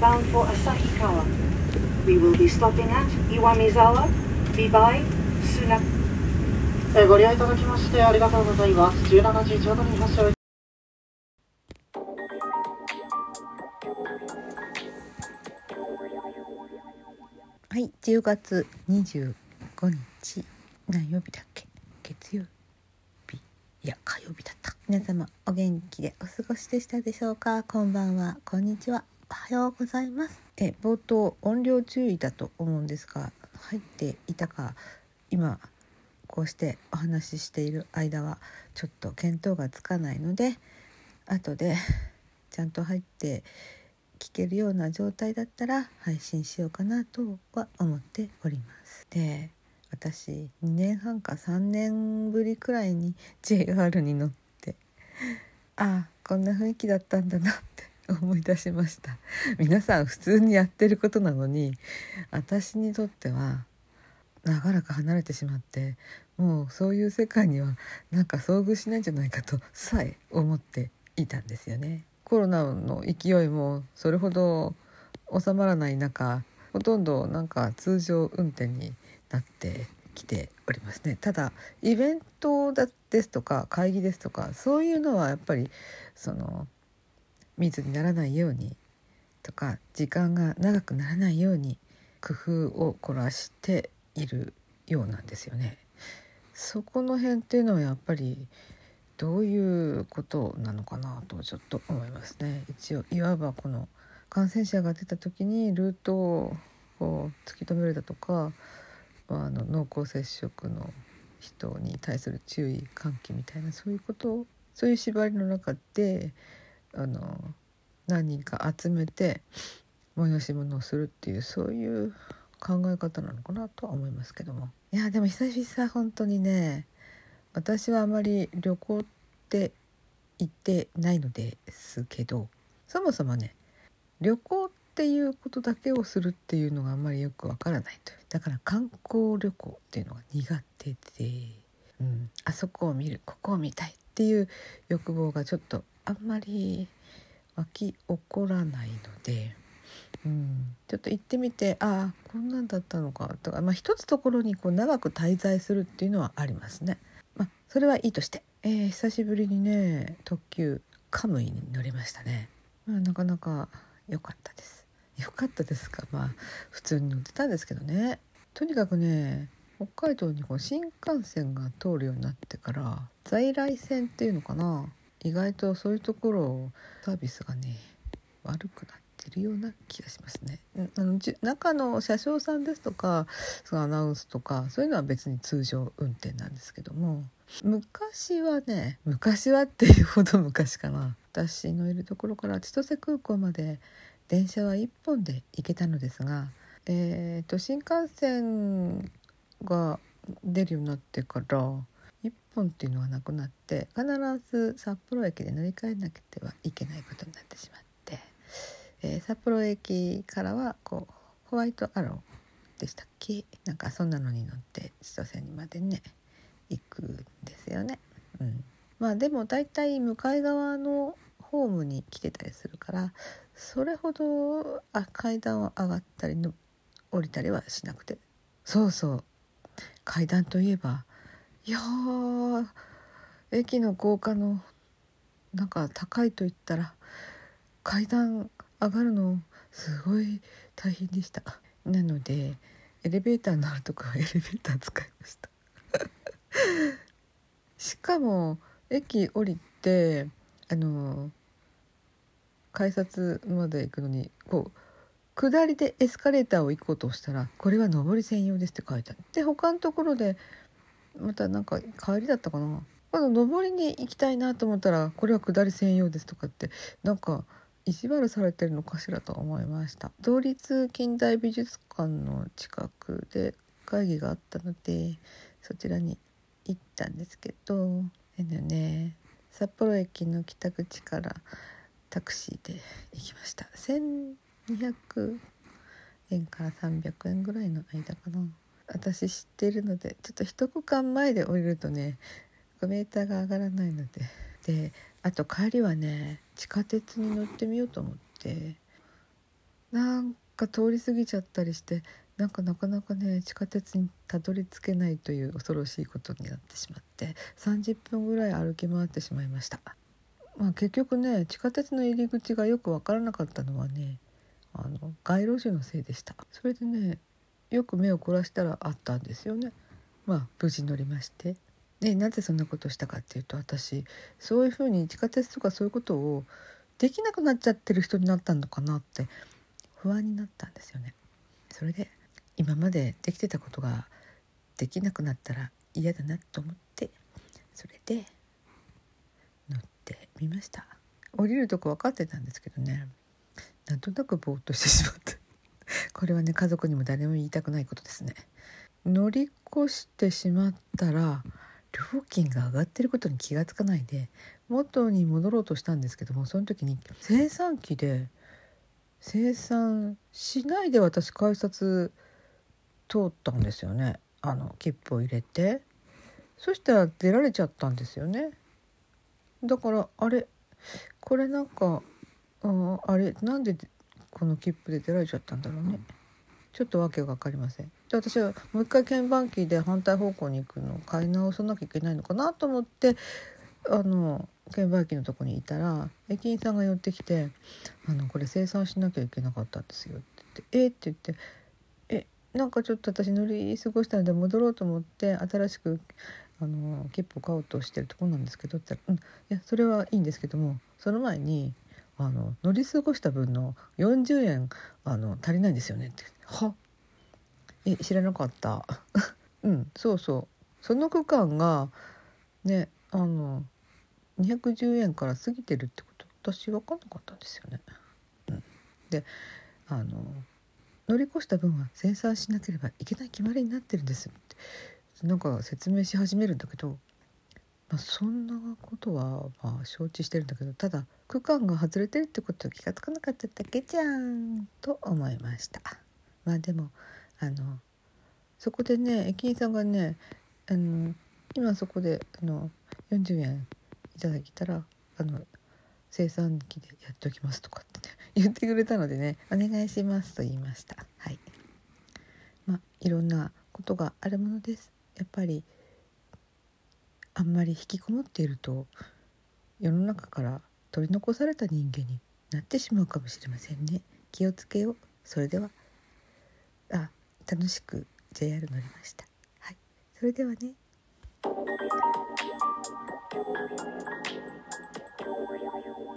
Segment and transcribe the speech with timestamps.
[0.00, 1.24] bound for Asahikawa.
[2.06, 4.08] We will be stopping at Iwamizawa,
[4.56, 5.04] Bibai,
[5.44, 5.80] Suna.
[6.92, 8.98] えーご利用いただきましてありがとうございます。
[9.14, 10.32] 17時ちょうどに発車を
[17.68, 19.34] はい、10月25
[19.82, 20.44] 日
[20.88, 21.66] 何曜日だっけ？
[22.02, 22.44] 月曜
[23.28, 23.36] 日。
[23.84, 24.74] いや火曜日だった。
[24.88, 27.62] 皆様お元気でお過ごしでしたでしょうか？
[27.62, 28.38] こんばんは。
[28.44, 34.74] こんにちはおはようございますえ冒頭音量注意だと思うんですが入っていたか
[35.30, 35.60] 今
[36.26, 38.38] こうしてお話ししている間は
[38.74, 40.56] ちょっと見当がつかないので
[41.26, 41.76] 後で
[42.50, 43.44] ちゃんと入って
[44.18, 49.06] 聞けるような状態だったら配信しようかなとは思っております。
[49.10, 49.50] で
[49.92, 54.74] 私2年半か3年ぶりくらいに JR に乗って
[55.76, 59.16] ああこんな雰囲気だったんだなって思い出しました
[59.58, 61.74] 皆さん普通にやってることなのに
[62.30, 63.64] 私にとっては
[64.44, 65.96] 長らく離れてしまって
[66.36, 67.76] もうそういう世界には
[68.10, 72.04] なんか遭遇しないんじゃないかとさえ思っていたんですよね。
[72.24, 74.74] コロナの勢いもそれほど
[75.38, 78.94] 収まらない中ほとんどなんか通常運転に
[79.30, 85.68] なってきておりますねただイベントだですとか会議ですとかそういうのはやっぱり
[86.14, 86.68] その
[87.60, 88.76] 密にならないように
[89.42, 91.78] とか時間が長くならないように
[92.20, 94.52] 工夫を凝らしている
[94.86, 95.78] ようなんですよね。
[96.52, 98.46] そこの辺っていうのはやっぱり
[99.16, 102.64] どういうことなのかなとちょっと思いますね。
[102.68, 103.88] 一応いわばこの
[104.28, 106.56] 感染者が出た時にルートを
[106.98, 108.52] こう突き止めるだとか、
[109.28, 110.92] まあ、あの濃厚接触の
[111.38, 116.32] 人に対する注意喚起みたいなそういうことをそういう縛りの中で
[116.94, 117.54] あの
[118.06, 119.42] 何人か集めて
[120.16, 122.14] 催し物をするっていうそういう
[122.58, 124.68] 考え方なのかなとは思いますけども。
[124.92, 126.86] いやでも久々本当にね
[127.52, 129.04] 私はあまり旅行っ
[129.48, 129.72] て
[130.38, 132.48] 行ってないのですけど
[132.88, 133.54] そもそもね
[134.20, 138.18] 旅行っていうことだけをするっていうのがあんまりよくわからないという。
[138.28, 140.96] だから観光旅行っていうのが苦手で、
[142.00, 144.48] うん、あそこを見るここを見たいっていう
[144.88, 146.88] 欲望がちょっとあんまり
[147.56, 147.96] 湧き起
[148.28, 149.56] こらないので。
[150.26, 156.98] うん、ちょっと行ってみてああこんなんだったのかとか、まあ、一つところにこう長く滞在するっていうのはありますね。
[157.36, 162.50] まあ、それはいいとして、えー久しぶりにね特急カムイに乗りましたね。
[162.86, 163.68] まあ、なかなか
[164.08, 164.86] 良かったです。
[165.16, 166.30] 良かったですかまあ
[166.70, 168.20] 普通に乗ってたんですけどね。
[168.52, 174.86] とにかくね北海道にこう新幹線が通るようになってから在来線っていうのかな
[175.22, 176.72] 意外とそういうところ
[177.02, 177.76] サービスがね
[178.44, 180.60] 悪くなってるような気がしますね。
[180.96, 183.26] あの中の車掌さんですとか
[183.64, 187.22] そのアナウンスとかそういうのは別に通常運転なんですけども
[187.62, 193.78] 昔はね昔はっていうほど昔かな私のいるところから千歳空港まで
[194.28, 196.46] 電車は1本で行けたのですが、
[196.86, 199.10] えー、と新幹線
[199.64, 199.98] が
[200.44, 201.72] 出るようになってから
[202.24, 204.06] 1本っていうのはなくなって必
[204.50, 208.18] ず札幌駅で乗り換えなくてはいけないことになってしまって、
[209.02, 211.14] えー札幌駅からはこう
[211.44, 213.44] ホワイトアローでしたっけ？
[213.64, 216.02] なんかそんなのに乗って千歳にまでね
[216.68, 217.98] 行くんですよね。
[218.40, 218.64] うん、
[218.98, 223.12] まあでも大体向かい側のホームに来てたりするから
[223.54, 226.54] それほどあ階段を上がったりの
[227.10, 228.18] 降りたりはしなくて。
[228.64, 229.24] そうそう。
[230.04, 231.04] 階段といえば
[231.66, 232.66] いやー
[233.50, 234.60] 駅の高架の
[235.52, 236.94] なんか高いと言ったら
[237.82, 240.40] 階段上がるのすごい
[240.74, 241.42] 大変でした。
[241.84, 242.56] なので
[243.02, 245.50] エレベーターのあるとこはエレベーター使いました。
[247.76, 248.58] しかも
[248.88, 250.28] 駅降りて
[250.68, 251.30] あの
[252.72, 254.80] 改札まで行くのにこう
[255.34, 259.18] 下りでエスカレーターを行こうとしたらこれは上り専用ですって書いてある。
[259.32, 260.36] で他のところで
[261.18, 262.82] またなんか帰りだったかな。
[263.12, 266.70] 今度上りに行きたいなと思ったらこれは下り専用ですとかって
[267.02, 267.44] なんか
[267.84, 270.12] 意地悪されてるのかしらと思いました。
[270.20, 273.54] 同立近代美術館の近くで
[273.84, 275.18] 会議があったので
[275.60, 276.16] そちらに
[276.66, 278.04] 行ったんですけど
[278.38, 279.16] えのね
[279.50, 281.34] 札幌駅の北口から
[282.10, 282.80] タクシーで
[283.12, 283.66] 行きました。
[283.74, 285.38] 1200
[286.30, 288.46] 円から300円ぐらいの間かな。
[288.92, 292.18] 私知ってるのでちょっと一区間前で降りるとね
[292.82, 294.10] メーターが上がらないので。
[294.66, 294.92] で
[295.22, 298.76] あと帰りはね地下鉄に乗ってみようと思って。
[299.92, 302.02] なんか通り過ぎちゃったりして
[302.36, 309.80] なんかなかなかね地下鉄にたどり着けないという恐ろしいことになってしまって30分ぐらい歩き回ってしまいました。
[310.56, 314.18] まあ、結局ね地下鉄の入り口がよく分からなかったのはね
[314.72, 316.36] あの街路樹のせいでした。
[316.52, 317.18] それでね
[317.70, 319.72] よく目を凝らしたらあったんですよね。
[320.26, 321.56] まあ無事乗りまして。
[322.00, 324.04] でなぜそんなことをしたかっていうと私
[324.38, 326.44] そういうふうに地下鉄とかそういうことを
[326.98, 329.26] できなくなっちゃってる人になったのかなって
[329.96, 331.14] 不安になったんですよね。
[331.70, 332.10] それで
[332.56, 334.06] 今までできてたことが
[334.76, 337.10] できなくなったら嫌だなと思って
[337.74, 338.24] それで
[339.68, 340.86] 乗ってみました。
[341.36, 343.08] 降りるとこ分かってたんですけどね。
[343.86, 345.39] なんとなくぼーっとしてしまった。
[346.14, 348.34] これはね家族にも誰も言いたくないことですね。
[349.04, 351.42] 乗り越してしまったら
[351.92, 354.28] 料金が上がってることに気がつかないで
[354.68, 358.28] 元に戻ろうとしたんですけどもその時に生産機で
[359.20, 362.12] 生産しないで私改札
[363.08, 364.20] 通ったんですよね。
[364.42, 365.82] あの切符を入れて。
[366.56, 368.50] そしたら出られちゃったんですよね。
[369.64, 370.46] だからあれ
[371.20, 372.02] これなんか、
[372.62, 373.76] うん、あれなんで
[374.30, 376.00] この切符で出られちゃったんだろうね。
[376.72, 377.86] ちょっとわけが分かりません。
[377.86, 383.16] で私はもう一回鍵盤機で反対方向に行くのを買い直さなきゃいけないのかなと思って
[383.88, 387.50] あの券売機のとこにいたら駅員さんが寄ってきて
[388.08, 390.86] 「あのこれ生産しなきゃいけなかったんですよ」って言って「え？
[390.86, 391.34] っ?」って言って
[392.08, 392.26] 「え？
[392.56, 396.00] なんかちょっと私乗り過ごしたので戻ろうと思って新しく
[396.60, 401.72] あの切符を買おうとしてるとこなんですけど」って言ったら「うんいやそれはいいんですけどもその前に
[402.20, 404.68] あの乗り過ごした分の40円
[405.04, 406.74] あの足りないんですよね」って「は？
[407.86, 408.86] え知らなかった」
[409.64, 410.84] うんそうそう。
[410.84, 411.90] その区間が
[412.62, 413.64] ねあの
[414.38, 416.26] 210円から過ぎてるってこと。
[416.42, 417.80] 私分かんなかったんですよね。
[418.48, 418.64] うん、
[419.08, 419.24] で
[419.88, 420.22] あの
[421.08, 425.26] 乗り越した分は生産しなければいけない決まりになってるんですって。
[425.26, 426.98] なんか説明し始めるんだけど、
[427.90, 435.80] まあ、そんなことはまあ承知してるんだけどただ区間が外れてるってことは気が付かなかっただけじゃんと思いました。
[436.44, 436.90] まあでも
[437.40, 437.78] あの
[438.58, 440.16] そこでね駅員さんがね
[440.68, 441.14] あの
[441.54, 442.70] 今そこであの
[443.10, 443.66] 40円
[444.16, 444.84] いただけたら
[445.18, 445.40] あの
[446.10, 451.06] 生産機でやっておきますとかって、ね、 言ってくれたのでねお願いしますと言いました。
[451.18, 451.38] はい。
[452.66, 454.92] まあいろんなことがあるものです。
[455.16, 455.64] やっぱり
[457.40, 458.86] あんまり引きこもっていると
[459.80, 460.60] 世の中から
[460.92, 462.20] 取り残された人間に
[462.52, 464.02] なってしまうかもしれませんね。
[464.30, 464.96] 気をつけよう。
[465.24, 465.70] それでは
[466.92, 467.08] あ
[467.50, 469.24] 楽しく JR 乗りました。
[469.60, 469.76] はい。
[470.18, 470.74] それではね。